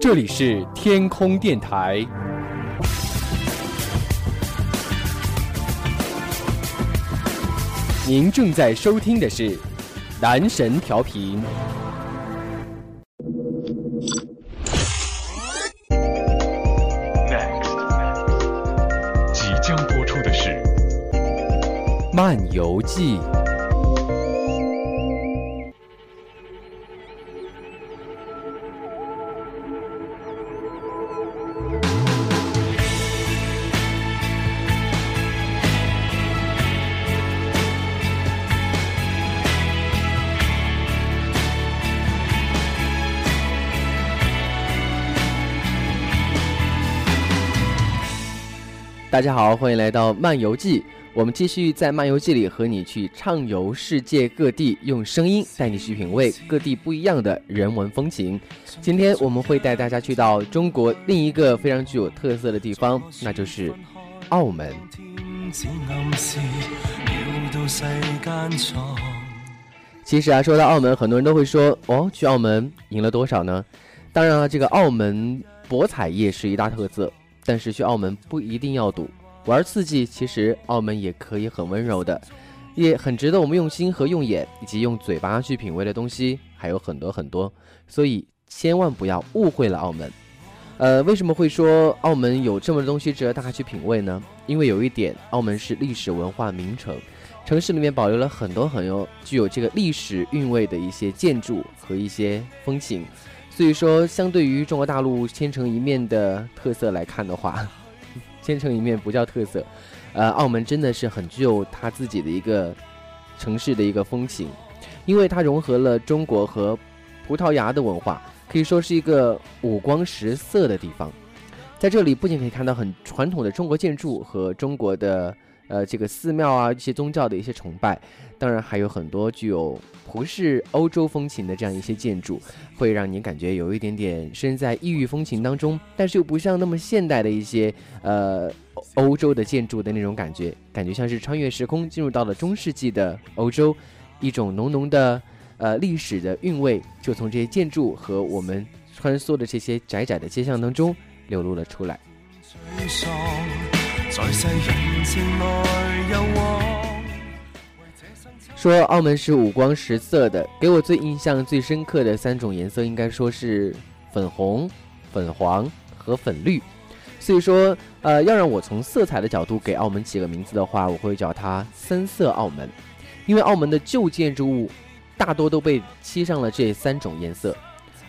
[0.00, 2.02] 这里是天空电台，
[8.08, 9.58] 您正在收听的是
[10.18, 11.42] 男神调频。
[17.28, 17.68] Next，
[19.34, 20.48] 即将播出的是
[22.14, 23.18] 《漫游记》。
[49.10, 50.84] 大家好，欢迎来到漫游记。
[51.14, 58.40] 我们继续在漫游记里和你去畅游世界各地，用声音带你去品味各地不一样的人文风情。
[58.80, 63.74] 今天我们会带大家去到中国另一个非常具有特色的地方，那就是
[64.28, 64.72] 澳门。
[70.04, 73.64] 其实啊，说到澳门，很多人都会说哦，去澳门赢了多少呢？
[74.12, 77.12] 当然了，这个澳门博彩业是一大特色。
[77.44, 79.08] 但是去澳门不一定要赌，
[79.46, 82.20] 玩刺激，其实澳门也可以很温柔的，
[82.74, 87.52] 也很值得我们用心和用眼以及用嘴巴去品味的东西还有很多很多，
[87.88, 90.12] 所以千万不要误会了澳门。
[90.78, 94.22] 呃，为什么会说澳门有这么多东西值得大家去品味呢？
[94.46, 96.96] 因为有一点，澳门是历史文化名城，
[97.44, 103.04] 城市里面保留了很多很有具有这个历史韵味的一些建筑和一些风情。
[103.50, 107.68] 所以说，相对于中国大陆千城一面的特色来看的话，
[108.40, 109.62] 千城一面不叫特色，
[110.14, 112.74] 呃，澳门真的是很具有它自己的一个
[113.38, 114.48] 城市的一个风情，
[115.04, 116.78] 因为它融合了中国和
[117.26, 121.12] 葡萄牙的文化，可以说是一个五光十色的地方。
[121.78, 125.36] 在这里，不仅可以看到很传统的中国建筑和中国的。
[125.70, 127.96] 呃，这个寺庙啊，一些宗教的一些崇拜，
[128.38, 132.42] 当然还有很多具有葡式欧洲风情的这样一些建筑，
[132.76, 137.72] 会让你感觉有一点点身在异域风情当中，但是又不像那么现代的一些
[138.02, 138.50] 呃
[138.94, 143.74] 欧洲的建筑的那种感觉，感觉像是穿越时空进入到了中世纪的欧洲，
[144.18, 145.22] 一种浓浓的
[145.56, 148.66] 呃历史的韵味就从这些建筑和我们
[148.96, 150.94] 穿梭的这些窄窄的街巷当中
[151.28, 152.00] 流露了出来。
[154.10, 156.60] 在世人情来又往
[158.56, 163.74] 说澳门是五光十色的，给我最印象最深刻的三种颜色，应该说是
[164.12, 164.68] 粉红、
[165.12, 166.60] 粉黄和粉绿。
[167.20, 172.68] 所以说，呃，要让我从色彩的角度给澳门起个名字的话，我会叫它“三色澳门”，
[173.26, 174.68] 因为澳门的旧建筑物
[175.16, 177.56] 大多都被漆上了这三种颜色。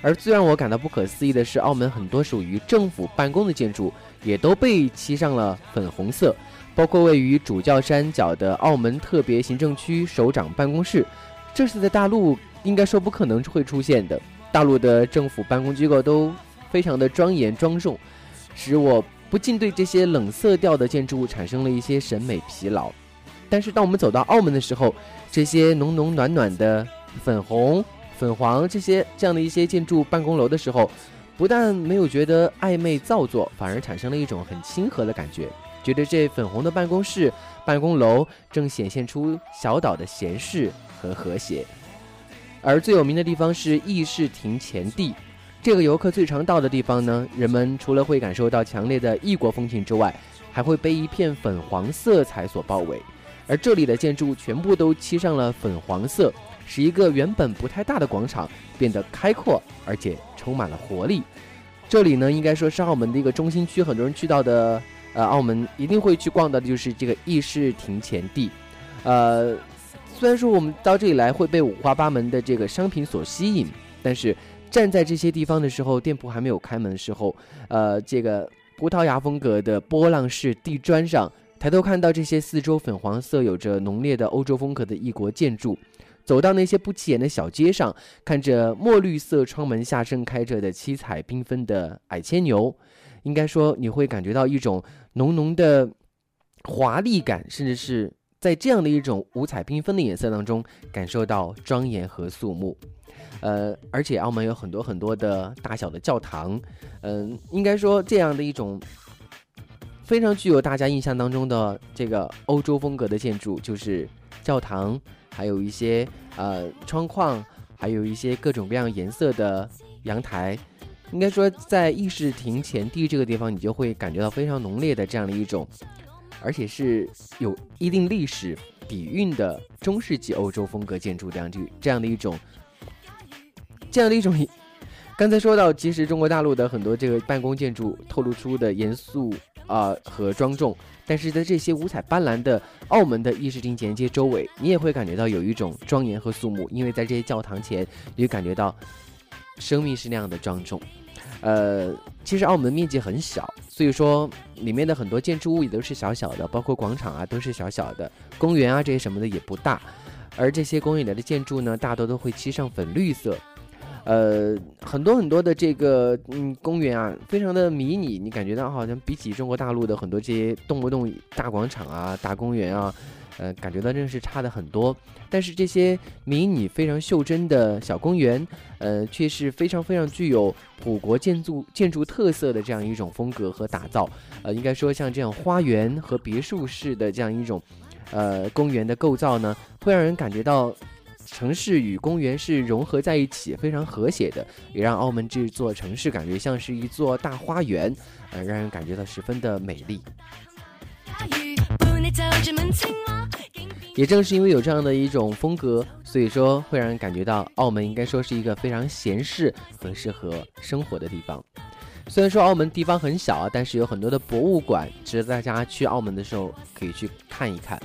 [0.02, 3.94] 而最让我感到不可思议的是，澳门很多属于政府办公的建筑。
[4.24, 6.36] 也都被漆上了粉红色，
[6.76, 11.04] 包括位于主教山脚的澳门特别行政区首长办公室，
[11.56, 14.22] 这是在大陆应该说不可能会出现的。
[14.52, 16.32] 大陆的政府办公机构都
[16.70, 17.98] 非常的庄严庄重，
[18.54, 22.92] 使我不禁对这些冷色调的建筑物产生了一些审美疲劳。
[23.50, 24.94] 但是当我们走到澳门的时候，
[25.32, 26.88] 这些浓浓暖暖的
[27.24, 27.84] 粉红、
[28.22, 30.88] 粉黄这些这样的一些建筑办公楼的时候。
[31.38, 35.48] 不但没有觉得暧昧造作，反而产生了一种很亲和的感觉，
[35.84, 37.34] 觉得这粉红的办公室、
[37.66, 40.70] 办公楼正显现出小岛的闲适
[41.02, 41.66] 和和谐。
[42.62, 45.16] 而最有名的地方是议事亭前地，
[45.64, 50.14] 这个游客最常到的地方呢，人们除了会感受到强烈的异国风情之外，
[50.52, 53.02] 还会被一片粉黄色彩所包围。
[53.48, 56.32] 而这里的建筑全部都漆上了粉黄色，
[56.66, 60.18] 使一个原本不太大的广场变得开阔，而且。
[60.44, 61.22] 充满了活力，
[61.88, 64.82] 这里呢应该说是澳门的一个中心区，很多人去到的，
[65.14, 68.50] 呃，澳门一定会去逛到的就是这个议事亭前地，
[69.04, 69.56] 呃，
[70.18, 73.68] 虽然说我们到这里来会被五花八门的这个商品所吸引，
[74.02, 74.36] 但是
[74.72, 77.36] 站在这些地方的时候，店铺还没有开门的时候，
[77.68, 78.50] 呃，这个
[78.80, 85.78] 葡萄牙风格的波浪式地砖上，抬头看到这些四周粉黄色、有着浓烈的欧洲风格的异国建筑。
[86.32, 87.94] 走到那些不起眼的小街上，
[88.24, 92.74] 看着墨绿色窗门下盛开着的七彩缤纷的矮牵牛，
[93.24, 94.82] 应该说你会感觉到一种
[95.12, 95.90] 浓浓的
[96.64, 102.78] 华丽感，甚至是在这样的一种五彩缤纷的颜色当中，感受到庄严和肃穆。
[103.42, 106.58] 呃，而且澳门有很多很多的大小的教堂，
[107.02, 108.80] 嗯，应该说这样的一种
[110.06, 114.08] 非常具有大家印象当中的这个欧洲风格的建筑，就是
[114.42, 114.98] 教堂。
[115.34, 117.44] 还有一些呃窗框，
[117.76, 119.68] 还有一些各种各样颜色的
[120.04, 120.58] 阳台，
[121.12, 125.68] 应该说在议事亭前地这个地方，你就会感觉到非常浓烈的这样的一种，
[126.42, 128.58] 而且是有一定历史
[128.88, 132.38] 底蕴的中世纪欧洲风格建筑这样这这样的一种，
[133.90, 134.36] 这样的一种。
[135.18, 139.32] 刚才说到，其实中国大陆的很多这个办公建筑透露出的严肃
[139.72, 140.76] 啊和庄重，
[141.06, 148.76] 但是在这些五彩斑斓的澳门的议事厅前街周围，你也会感觉到有一种庄严和肃穆，因为在这些教堂前，你感觉到
[149.58, 150.80] 生命是那样的庄重。
[151.40, 151.92] 呃，
[152.24, 159.82] 其实澳门面积很小，所以说里面的很多建筑物也都是小小的，包括广场啊都是小小的，公园啊这些什么的也不大，
[160.36, 163.38] 而这些公园里的建筑呢，大多都会漆上粉绿色。
[164.04, 172.92] 呃，很多很多的这个嗯公园啊，非常的迷你，你感觉到好像比起中国大陆的很多这些动不动大广场啊、大公园啊，
[173.38, 174.96] 呃，感觉到真的是差的很多。
[175.30, 178.46] 但是这些迷你、非常袖珍的小公园，
[178.80, 184.10] 呃，却是非常非常具有普国建筑建筑特色的这样一种风格和打造。
[184.42, 187.62] 呃，应该说像这样花园和别墅式的这样一种，
[188.12, 190.74] 呃，公园的构造呢，会让人感觉到。
[191.32, 197.96] 城市与公园是融合在一起，非常和谐的，也让澳门这座城市感觉像是一座大花园，
[198.32, 200.02] 呃，让人感觉到十分的美丽。
[203.96, 211.44] 也正是因为有这样的一种风格，所以说会让人感觉到澳门应该说是一个非常闲适和适合生活的地方。
[212.08, 217.82] 虽然说澳门地方很小啊，但是有很多的博物馆，值得大家去澳门的时候可以去看一看。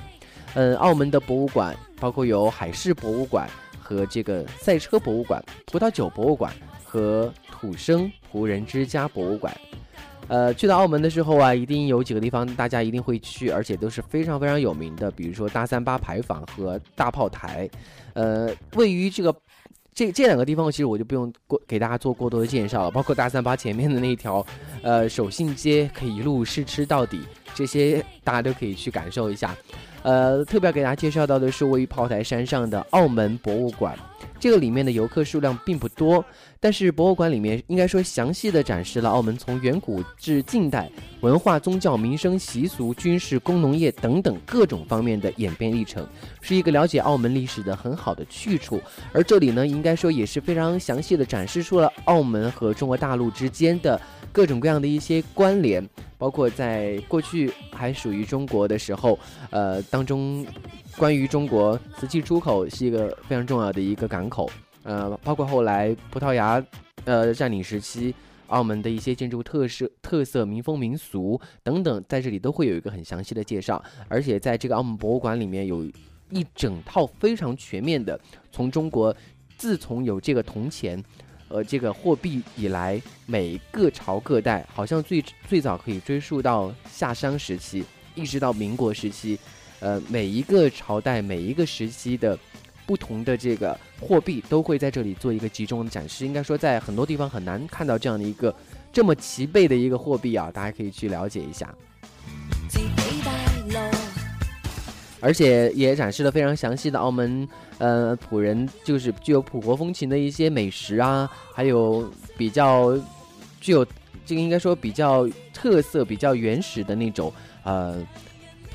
[0.53, 3.49] 嗯，澳门的博物馆包括有海事博物馆
[3.79, 6.51] 和这个赛车博物馆、葡萄酒博物馆
[6.83, 9.55] 和土生仆人之家博物馆。
[10.29, 17.69] 呃，去到澳门的时候啊，一定有几个地方大家一定会去，而且都是非常非常有名的，比如说大三巴牌坊和大炮台。
[18.13, 19.33] 呃，位于这个
[19.93, 22.91] 这这两个地方，其实我就不用过给大家做过多的介绍了。
[22.91, 24.45] 包括大三巴前面的那一条
[24.81, 27.21] 呃手信街，可以一路试吃到底，
[27.57, 29.57] 这些大家都可以去感受一下。
[30.03, 33.97] 呃，特别要给大家介绍到的是位于炮台山上的澳门博物馆。
[34.39, 36.23] 这个里面的游客数量并不多，
[36.59, 40.89] 但是博物馆里面应该说详细的展示了澳门从远古至近代
[41.21, 46.07] 文化、宗教、民生、习俗、军事、工农业等等各种方面的演变历程，
[46.39, 48.79] 是一个了解澳门历史的很好的去处。
[49.11, 53.99] 而这里呢，应该说也是非常详细的展示出了澳门和中国大陆之间的
[54.31, 55.83] 各种各样的一些关联。
[56.17, 59.17] 包括在过去还属于中国的时候，
[59.51, 60.45] 呃，当中
[60.97, 64.49] 关于中国瓷器出口是一个非常重要的一个港口，
[64.83, 66.63] 呃，包括后来葡萄牙
[67.05, 68.15] 呃占领时期，
[68.47, 73.83] 澳门的一些建筑特色、特色民风民俗等等，在这里都会有一个很详细的介绍。
[74.07, 75.85] 而且在这个澳门博物馆里面，有
[76.31, 78.19] 一整套非常全面的，
[78.51, 79.15] 从中国
[79.55, 81.03] 自从有这个铜钱。
[81.49, 87.83] 呃，这个货币以来，每个朝各代，好像最最早可以追溯到夏商时期，
[88.15, 89.39] 一直到民国时期，
[89.79, 92.37] 呃，每一个朝代、每一个时期的
[92.85, 96.25] 不同的这个货币，都会在这里做一个集中的展示。
[96.25, 98.53] 应该说，在很多地方很难看到这样的一个
[98.91, 101.73] 这么齐备的一个货币啊，大家可以去了解一下。
[105.19, 107.47] 而且也展示了非常详细的澳门，
[107.79, 112.97] 呃，普人就是具有普国风情的一些美食啊，还有比较
[113.59, 113.85] 具有
[114.25, 117.33] 这个应该说比较特色、比较原始的那种
[117.63, 117.97] 呃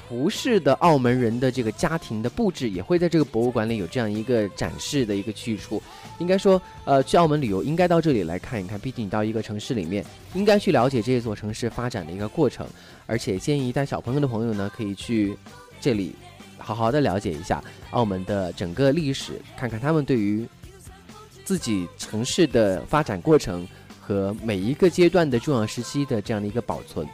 [0.08, 5.80] 葡式的澳门人的这个家庭的布置，也会在这个博物馆里有这样一个展示的一个去处。
[6.18, 12.66] 应该说，呃，去澳门旅游应该到这里来看一看，毕竟你到一个城市里面，应该去了解这座城市发展的一个过程。
[13.06, 15.36] 而且建议带小朋友的朋友呢，可以去
[15.80, 16.14] 这里。
[16.62, 20.46] 好好的了解一下澳门的整个历史，看看他们对于
[21.44, 23.66] 自己城市的发展过程
[24.00, 27.06] 和每一个阶段的重要时期的这样的一个保存。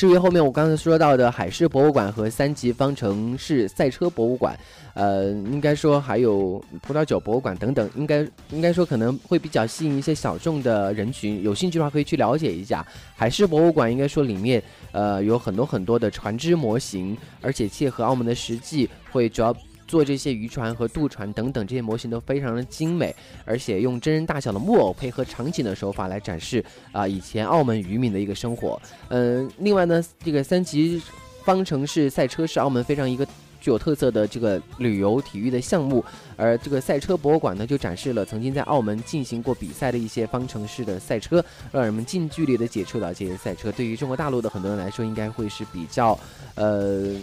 [0.00, 4.58] 至于后面我刚才说到的海事博物馆和三级方程式赛车博物馆，
[4.94, 12.82] 呃，应该说还有葡萄酒博物馆等等，应该应该说可能会比较吸引一些小众的人群，有兴趣的话可以去了解一下。
[13.14, 19.54] 海事博物馆应该说里面呃有很多很多的船只模型，而且切合澳门的实际，会主要。
[19.90, 23.12] 做这些渔船和渡船等等这些模型都非常的精美，
[23.44, 28.80] 而且用真人大小的木偶配合场景的手法来展示啊以前澳门渔民的一个生活。
[29.08, 31.02] 嗯，另外呢，这个三级
[31.44, 33.26] 方程式赛车是澳门非常一个
[33.60, 36.04] 具有特色的这个旅游体育的项目，
[36.36, 43.72] 而这个赛车博物馆呢就展示了曾经在澳门进行过比赛的一些方程式的赛车，让人们近距离的接触到这些赛车。
[43.72, 46.16] 对于中国大陆的很多人来说，应该会是比较
[46.54, 47.16] 呃。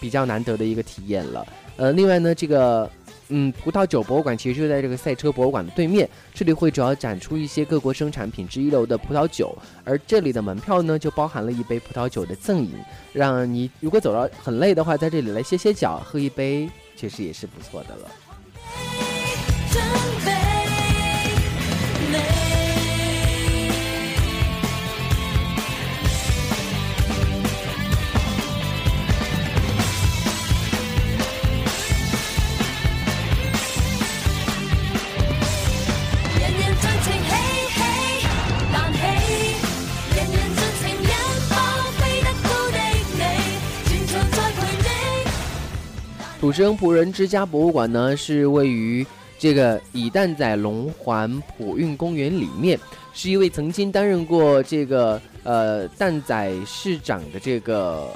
[0.00, 1.46] 比较难得的一个体验了。
[1.76, 2.90] 呃，另外呢，这个。
[3.32, 12.72] 嗯，葡萄酒博物馆其实就在这个赛车博物馆的对面，这里会主要展出一些各国生产品质一流的葡萄酒，而这里的门票呢，就包含了一杯葡萄酒的赠饮，
[13.12, 18.10] 让你如果走到很累的话，在这里来歇歇脚，喝一杯，其实也是不错的了。
[46.40, 49.06] 土生仆人之家博物馆呢，是位于
[49.38, 52.80] 这个以蛋仔龙环普运公园里面，
[53.12, 58.08] 是一位曾经担任过这个呃蛋仔市长的这个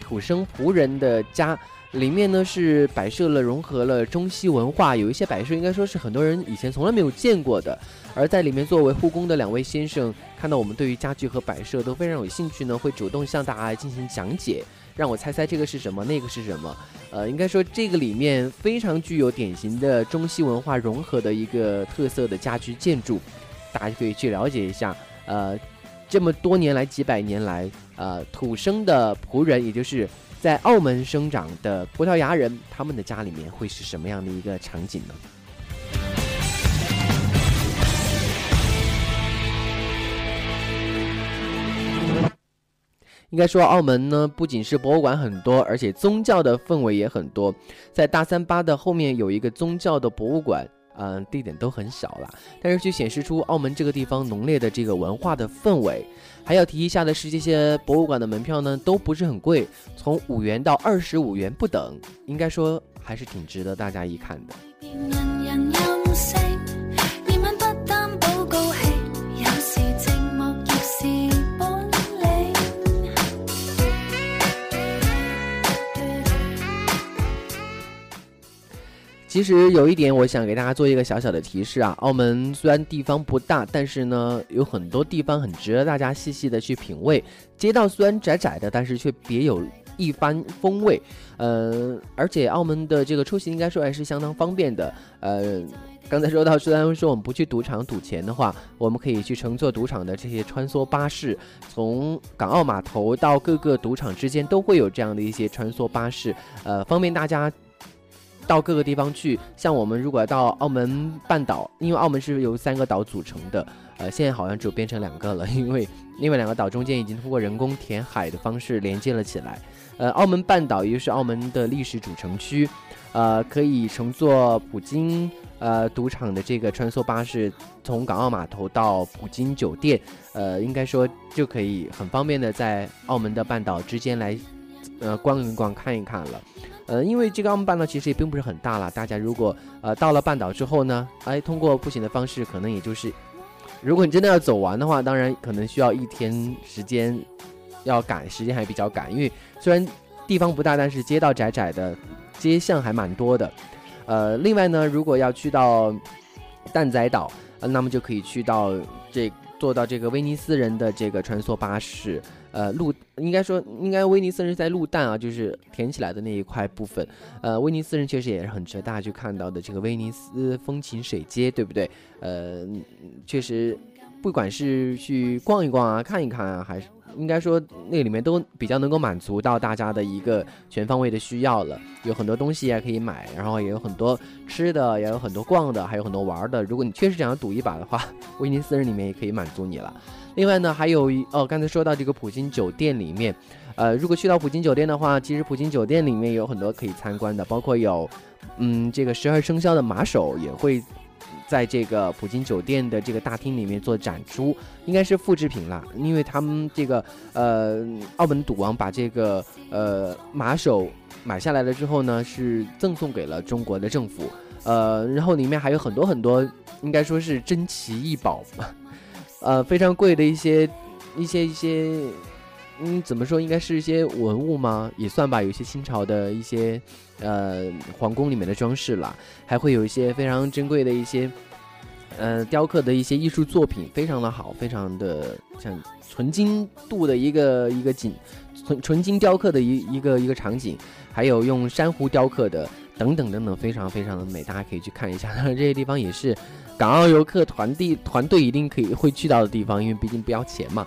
[0.00, 1.56] 土生仆人的家。
[1.92, 7.78] 里面呢是摆设了融合了中西文化，有一些摆设应该说是很多人以前从来没有见过的。
[8.14, 14.64] 而在里面作为护工的两位先生，看到我们对于家具和摆设都非常有兴趣呢，会主动向大家进行讲解。
[14.94, 16.76] 让我猜猜这个是什么，那个是什么？
[17.10, 23.20] 呃，应该说这个里面非常具有典型的中西文化融合的一个特色的家居建筑，
[23.72, 24.96] 大家可以去了解一下。
[25.26, 25.58] 呃，
[26.08, 30.08] 这么多年来，几百年来，呃，土生的仆人，也就是
[30.40, 35.14] 在澳门生长的葡萄牙人，他们的家里面会是什么样的一个场景呢？
[43.32, 47.52] 应该说，澳门呢不仅是博物馆很多，而且宗教的氛围也很多。
[47.90, 52.28] 在大三巴的后面有一个宗教的博物馆，嗯，地点都很小了，
[52.60, 56.06] 但是却显示出澳门这个地方浓烈的这个文化的氛围。
[56.44, 65.91] 还要提一下的是，这些博物馆的门票呢都不是很贵，从五元到二十五元不等，应该说还是挺值得大家一看的。
[79.32, 81.96] 其实有一点，我想给大家做一个小小的提示啊。
[82.00, 87.24] 澳门虽然地方不大，但是呢，有很多地方很值得大家细细的去品味。
[87.56, 89.64] 街道虽然窄窄的，但是却别有
[89.96, 91.00] 一番风味。
[91.38, 94.94] 呃，而且澳门的这个出行应该说还是相当方便的。
[95.20, 95.62] 呃，
[96.10, 101.38] 刚才说到，虽然说我们不去赌场赌钱的话，我们可以去乘坐赌场的这些穿梭巴士，
[101.70, 107.50] 从港澳码头到各个赌场之间都会有这样的一些穿梭巴士，呃，方便大家。
[108.46, 113.66] 到各个地方去，像我们如果要到澳门半岛，因为澳门是由三个岛组成的，
[113.98, 119.58] 呃，现在好像只有变成两个了， 因为另外两个岛中间已经通过人工填海的方式连接了起来。
[119.98, 122.68] 呃，澳门半岛也就是澳门的历史主城区，
[123.12, 127.52] 呃，可以乘坐普京呃赌场的这个穿梭巴士，
[127.84, 130.00] 从港澳码头到普京酒店，
[130.32, 134.36] 呃，应该说就可以很方便的在澳门的半岛之间来，
[134.98, 136.40] 呃，逛一逛看一看了。
[136.86, 143.12] 呃，因为这个澳门半岛其实也并不是很大了，大家如果呃到了半岛之后呢，哎，通过步行的方式，可能也就是，
[143.80, 147.18] 如果你真的要走完的话，当然可能需要一天时间，
[147.84, 149.86] 要赶时间还比较赶，因为虽然
[150.26, 151.96] 地方不大，但是街道窄窄的，
[152.38, 153.50] 街巷还蛮多的。
[154.06, 155.94] 呃，另外呢，如果要去到
[156.72, 158.72] 蛋仔岛，那么就可以去到
[159.12, 162.20] 这坐到这个威尼斯人的这个穿梭巴士。
[162.52, 167.06] 呃，路应该说，应该威尼斯人在路蛋啊，就是填起来的那一块部分。
[167.40, 171.90] 呃，威尼斯人确实也是很值得大家去看到的这个威尼斯风情水街，对不对？
[172.20, 172.66] 呃，
[173.26, 173.76] 确实，
[174.22, 181.78] 不管是去逛一逛啊，看一看啊，还是应该说那里面都比较能够满足到大家的一个全方位的需要了。
[182.04, 186.62] 有很多东西也可以买，然后也有很多吃的，也有很多逛的，还有很多玩的。
[186.64, 188.04] 如果你确实想要赌一把的话，
[188.38, 189.92] 威尼斯人里面也可以满足你了。
[190.34, 193.34] 另外呢，还有一哦，刚才说到这个普京酒店里面，
[193.74, 198.08] 呃，如果去到普京酒店的话，其实普京酒店里面有很多可以参观的，包括有，
[198.56, 200.82] 嗯，这个十二生肖的马首也会
[201.52, 204.56] 在这个普京酒店的这个大厅里面做展出，
[204.86, 207.04] 应该是复制品啦，因为他们这个
[207.34, 210.88] 呃，澳门赌王把这个呃马首
[211.24, 214.30] 买下来了之后呢，是赠送给了中国的政府，
[214.64, 216.42] 呃，然后里面还有很多很多，
[216.80, 218.42] 应该说是珍奇异宝。
[219.42, 220.66] 呃，非常贵的一些，
[221.18, 222.00] 一些一些，
[222.84, 223.40] 嗯，怎么说？
[223.40, 224.90] 应该是一些文物吗？
[224.96, 225.40] 也算吧。
[225.40, 226.80] 有一些清朝的一些，
[227.20, 229.14] 呃，皇宫里面的装饰了，
[229.46, 231.30] 还会有一些非常珍贵的一些，
[232.18, 238.12] 呃，雕刻的一些艺术作品，非常的好，非常的像纯金镀的一个一个景
[238.66, 240.76] 纯纯金雕刻的一一个一个场景，
[241.12, 245.32] 还有用珊瑚雕刻的等等等等，非常非常的美，大家可以去看一下。
[245.36, 246.36] 当然这些地方也是
[246.76, 250.86] 港澳游客团地团队一定可以会去到的地方，因为毕竟不要钱嘛。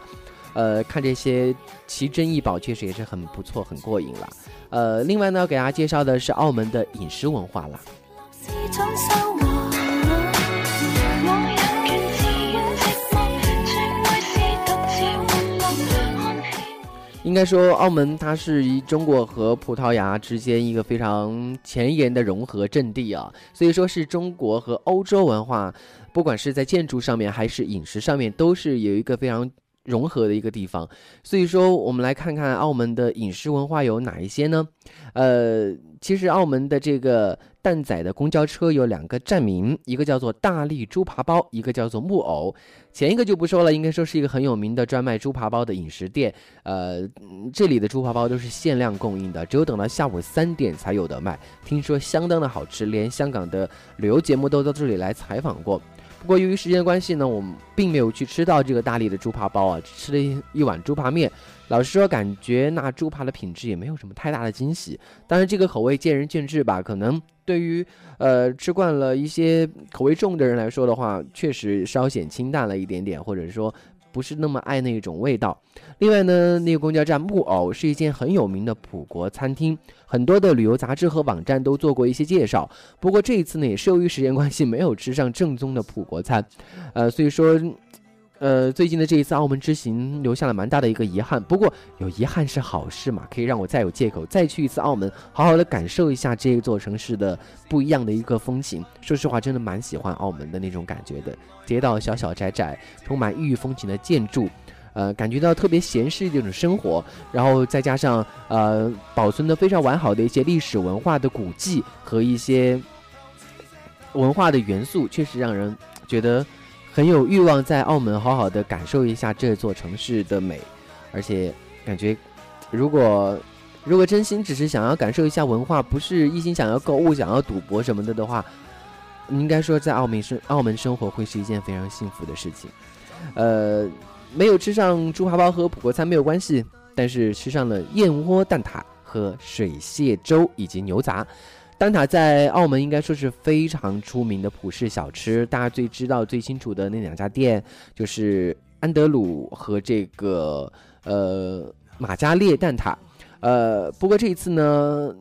[0.55, 1.53] 呃，看这些
[1.85, 4.29] 奇珍异宝确实也是很不错，很过瘾了。
[4.71, 7.79] 呃，另外呢，给大家介绍的是澳门的饮食文化了。
[17.24, 25.74] 应该说，澳门它是以中国和葡萄牙之间一个非常前沿的融合阵地啊，所以说是中国和欧洲文化，
[26.13, 29.50] 不管是在建筑上面还是饮食上面，都是有一个非常
[29.85, 30.87] 融合的一个地方。
[31.23, 34.67] 所以说，我们来看看澳门的饮食文化有哪一些呢？
[35.13, 37.39] 呃，其实澳门的这个。
[37.65, 42.53] 蛋仔的公交车有两个站名，一个叫做大力猪扒包，一个叫做木偶。
[42.93, 46.31] 前一个就不说了，应该说是一个很有名的专卖猪扒包的饮食店。
[46.61, 47.09] 呃，
[47.51, 51.39] 这里的猪扒包都是限量供应的，只有等到下午三点才有的卖。
[51.65, 55.81] 听说相当的好吃，连香港的旅游节目都到这里来采访过。
[56.25, 61.32] 不过由于时间关系呢，我们并没有去吃到这个大力的猪扒包啊，只吃了一一碗猪扒面。
[61.67, 65.00] 老实说，感觉那猪扒的品质也没有什么太大的惊喜。
[65.27, 66.82] 当然，这个口味见仁见智吧。
[66.82, 67.86] 可能对于
[68.17, 73.72] 呃吃惯了一些口味重的人来说的话，确实稍显清淡了一点点，或者说。
[74.15, 75.60] 不是那么爱那种味道。
[76.00, 82.69] 另外呢，那个公交站木偶是一间很有名的普国餐厅，很多的旅游杂志和网站都做过一些介绍。
[83.01, 86.41] 不过这一次呢，也是由于时间关系，没有吃上正宗的普国餐，
[86.93, 87.60] 呃，所以说。
[88.39, 97.37] 呃，最近的这一次澳门之行留下了蛮大的一个遗憾，不过有遗憾是好事嘛，可以让我再有借口再去一次澳门，好好的感受一下这一座城市的
[97.69, 98.83] 不一样的一个风情。
[98.99, 101.33] 说实话，真的蛮喜欢澳门的那种感觉的，
[101.65, 104.49] 街道小小窄窄，充满异域风情的建筑，
[104.91, 107.01] 呃，感觉到特别闲适的一种生活，
[107.31, 112.77] 然后再加上呃保存的非常完好的一些历史文化的古迹和一些
[114.11, 115.74] 文化的元素，确实让人
[116.05, 116.45] 觉得。
[116.96, 120.62] 很有欲望在澳门好好的感受一下这座城市的美，
[121.12, 121.53] 而且
[121.86, 122.16] 感觉，
[122.72, 123.38] 如果
[123.84, 128.46] 如果真心只是想要感受一下文化，不是一心想要购物、想要赌博什么的的话，
[129.27, 132.70] 应该说在澳门生澳门生活会是一件非常幸福的事情。
[133.34, 133.86] 呃，
[134.34, 136.64] 没有吃上猪扒包和普国餐没有关系，
[136.96, 141.27] 但是吃上了燕窝蛋挞和水蟹粥以及牛杂。
[141.77, 147.61] 蛋挞在澳门应该说是非常出名的普式小吃，大家最知道、最清楚的那两家店
[147.94, 150.72] 就是安德鲁和这个
[151.03, 152.96] 呃马加列蛋挞。
[153.42, 155.14] 呃，不过这一次呢，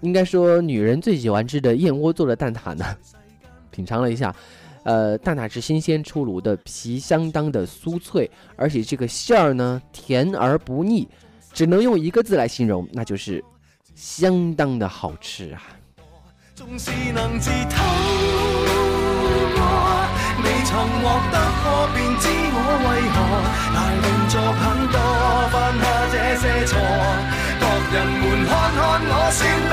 [0.00, 2.84] 应该说女人最喜欢吃的燕窝做的蛋挞呢，
[3.70, 4.34] 品尝了一下，
[4.82, 11.08] 呃，蛋挞是新鲜出炉的，皮相当的酥脆，而且这个馅儿呢甜而不腻，
[11.52, 13.42] 只能用一个字来形容，那就是
[13.94, 15.62] 相当的好吃啊。
[16.60, 17.80] 纵是能自偷
[19.56, 19.64] 我，
[20.44, 23.18] 未曾获得过，便知我为何
[23.72, 25.00] 大动作很多，
[25.48, 26.76] 犯下这些错。
[27.60, 27.64] 各
[27.96, 29.72] 人们看看我，算病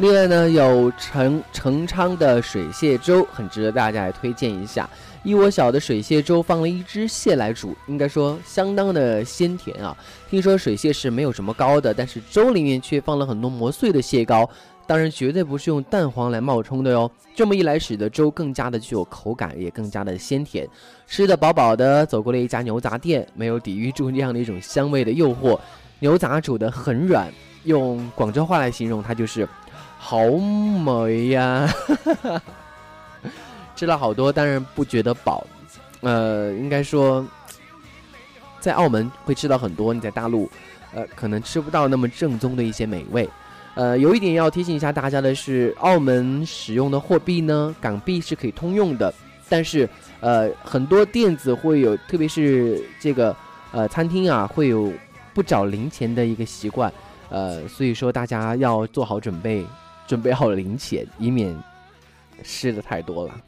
[0.00, 4.88] 另外呢，有成成昌的水蟹粥，很值得大家来推荐一下。
[5.22, 9.94] 一窝小的水蟹粥放了一只蟹来煮，应该说相当的鲜甜啊。
[10.30, 14.48] 听说水蟹是没有什么膏的，但是粥里面却放了很多磨碎的蟹膏，
[14.86, 17.10] 当然绝对不是用蛋黄来冒充的哟。
[17.34, 20.66] 这么一来，使得粥更加的具有口感，也更加的鲜甜。
[21.06, 25.60] 吃的饱饱的，走过了一家牛杂店，没有抵御住这样的一种香味的诱惑。
[25.98, 27.30] 牛杂煮的很软，
[27.64, 29.46] 用广州话来形容它就是。
[30.02, 31.68] 好美呀！
[33.76, 35.46] 吃了好多，当然不觉得饱。
[36.00, 37.24] 呃，应该说，
[38.58, 40.50] 在澳门会吃到很多你在大陆，
[40.94, 43.28] 呃，可能吃不到那么正宗的一些美味。
[43.74, 49.12] 呃，有一点要提醒一下大家的是，澳门使用的货币呢，港币是可以通用的，
[49.50, 49.88] 但是
[50.20, 53.36] 呃，很多店子会有，特别是这个
[53.70, 54.90] 呃餐厅啊，会有
[55.34, 56.90] 不找零钱的一个习惯。
[57.28, 59.64] 呃，所以说大家要做好准备。
[60.10, 61.56] 准备好零钱，以免
[62.42, 63.40] 吃的太多了。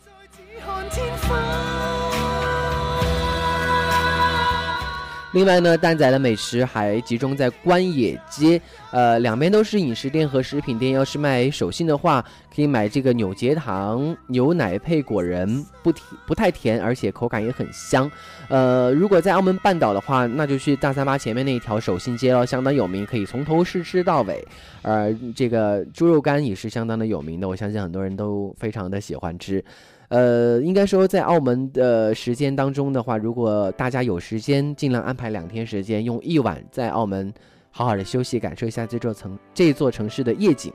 [5.33, 10.92] 另外呢，蛋仔的美食还集中在关野街，呃，两边都是饮食店和食品店。
[10.92, 12.23] 要是卖手信的话，
[12.55, 18.11] 可以买这个扭结糖牛奶配果仁，不甜不太甜，而且口感也很香。
[18.49, 24.47] 呃，如果在澳门半岛的话，那就去大三巴前面那一条手信街了，相当有名，可以从头试吃到尾。
[24.83, 29.64] 而这个猪肉干也是相当的有名的，我相信很多人都非常的喜欢吃。
[30.12, 37.33] 呃，应该说在澳门的时间当中的话，如果大家有时间，尽量安排两天时间，用一晚在澳门
[37.70, 40.70] 好好的休息，感受一下这座城这座城市的夜景。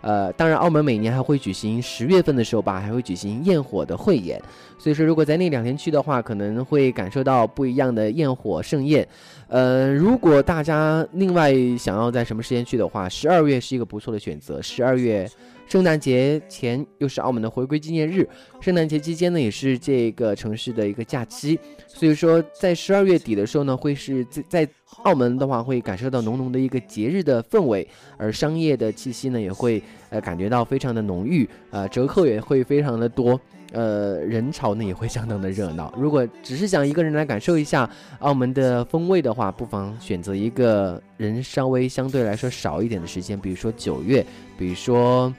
[0.00, 4.40] 呃，当然，澳门每年还会举行十月份的时候吧，还会举行焰火的汇演。
[4.78, 9.06] 所以说，如果在那两天去的话，可能会感受到不一样的焰火盛宴。
[9.48, 14.62] 呃，如果大家另外想要在什么时间去的话，十二月是一个不错的选择。
[14.62, 15.28] 十二月。
[15.68, 18.26] 圣诞节前又是澳门的回归纪念日，
[18.58, 24.68] 圣诞节期间呢也是这个城市的一个假期，所以说在十二月底的时候呢，会是在在
[25.02, 27.86] 澳门的话会感受到浓浓的一个节日的氛围，
[28.16, 33.38] 而商业的气息呢也会呃感觉到非常的浓郁，呃折扣也会非常的多，
[33.72, 35.92] 呃人潮呢也会相当的热闹。
[35.98, 37.88] 如果只是想一个人来感受一下
[38.20, 44.24] 澳门的风味的话，不妨选择一个人稍微相对来说少一点的时间，比如说九月，
[44.56, 45.34] 比如说。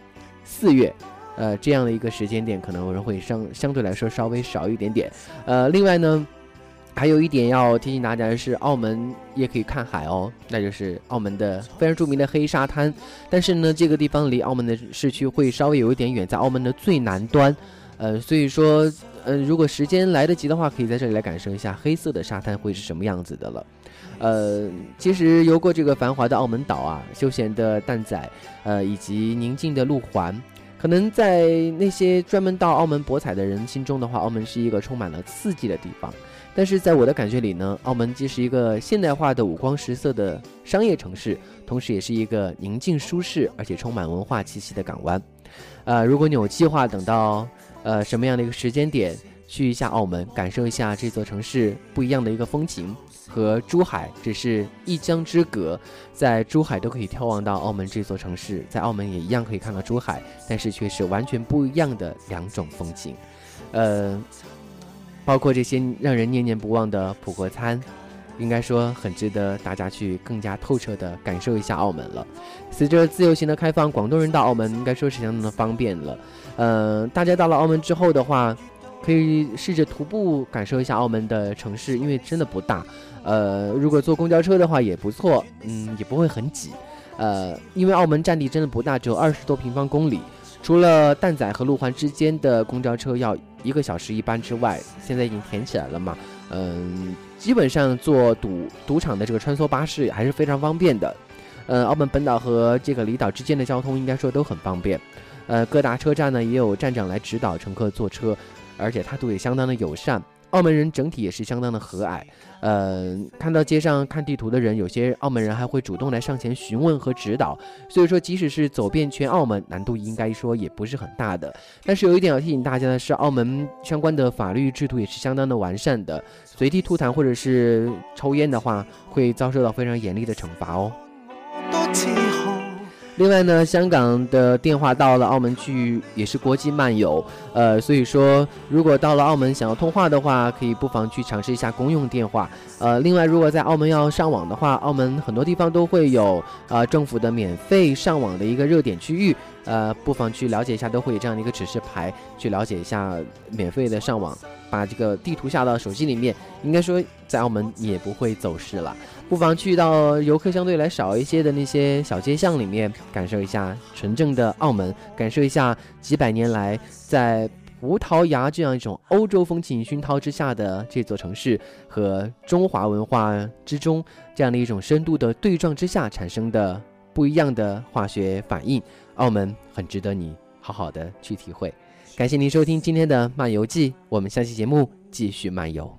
[0.52, 0.92] 四月，
[1.36, 5.12] 呃，这样的一个时间点，可能人会相相对来说稍微少一点点。
[5.46, 6.26] 呃，另外呢，
[6.96, 12.92] 还有一点要提醒大家的是，澳门也可以看海哦，那就是澳门的非常著名的黑沙滩。
[13.30, 17.56] 但是呢，这个地方离澳门的市区会稍微有一点远，在澳门的最南端。
[18.00, 18.90] 呃，所以说，
[19.26, 23.66] 呃，如果时间来得及的话，可以在这里来感受一下黑色的沙滩会是什么样子的了。
[24.20, 28.30] 呃，其实游过这个繁华的澳门岛啊，休闲的蛋仔，
[28.64, 30.42] 呃，以及宁静的路环，
[30.78, 36.14] 可能在那些专门到澳门博彩的人心中的话，澳门是一个充满了刺激的地方。
[36.56, 45.22] 但是在我的感觉里呢，澳门既是一个现代化的五光十色的商业城市，同时也是一个宁静舒适而且充满文化气息的港湾。
[45.86, 47.48] 呃，如果你有计划等到
[47.90, 52.96] 呃什么样的一个时间点去一下澳门，感受一下这座城市不一样的一个风情。
[53.28, 55.80] 和珠海只是一江之隔，
[56.14, 63.16] 在珠海都可以眺望到澳门这座城市，在澳门也一样可以看到珠海，但是却是完全不一样的两种风景。
[63.72, 64.20] 呃，
[65.26, 67.80] 包括这些让人念念不忘的普国餐，
[68.40, 72.26] 应该说很值得大家去更加透彻的感受一下澳门了。
[72.72, 76.18] 随着自由行的开放，广东人到澳门应该说是相当的方便了。
[76.60, 78.54] 呃，大家到了澳门之后的话，
[79.02, 82.86] 可以试着徒步感受一下澳门的城市，因为真的不大。
[83.24, 86.72] 呃，如果坐公交车的话也不错，嗯，也不会很挤。
[87.16, 90.20] 呃，因为澳门占地真的不大，只有二十多平方公里。
[90.62, 96.18] 除了蛋仔和路环之间的公交车要一个小时一班之外，现在已经填起来了嘛。
[96.50, 101.16] 嗯，基本上坐赌赌场的这个穿梭巴士还是非常方便的。
[101.70, 105.00] 呃，澳门本岛和这个离岛之间的交通应该说都很方便。
[105.46, 108.36] 呃，各大车站呢也有站长来指导乘客坐车，
[108.76, 110.20] 而且态度也相当的友善。
[110.50, 112.24] 澳门人整体也是相当的和蔼，
[112.62, 117.56] 呃，看到街上看地图的人，有些澳门人还会主动来上前询问和指导。
[117.88, 121.56] 所以说，即使是走遍全澳门，难度应该说也不是很大的。
[121.86, 130.92] 但是有一点要提醒大家的是，澳门相关的法律制度也是相当的完善的，随地吐痰或者是抽烟的话，会遭受到非常严厉的惩罚哦。
[133.16, 137.22] 另外呢，香港的电话到了澳门去也是国际漫游，
[137.54, 142.50] 呃，所以说如果到了澳门想要通话的话，可以不妨去尝试一下公用电话。
[142.78, 153.16] 呃，另外如果在澳门要上网的话，澳门很多地方都会有呃政府的免费上网的一个热点区域，呃，不妨去了解一下，都会有这样的一个指示牌，去了解一下
[153.52, 154.38] 免费的上网，
[154.70, 158.96] 把这个地图下到手机里面，应该说在澳门也不会走失了。
[159.28, 167.48] 不妨去到游客相对来少一些的那些小街巷里面，感受一下纯正的澳门，感受一下几百年来在
[167.80, 174.04] 葡萄牙这样一种欧洲风情熏陶之下的这座城市和中华文化之中
[174.36, 176.82] 这样的一种深度的对撞之下产生的
[177.14, 178.82] 不一样的化学反应。
[179.20, 181.74] 澳门很值得你好好的去体会。
[182.16, 185.99] 感谢您收听今天的漫游记，我们下期节目继续漫游。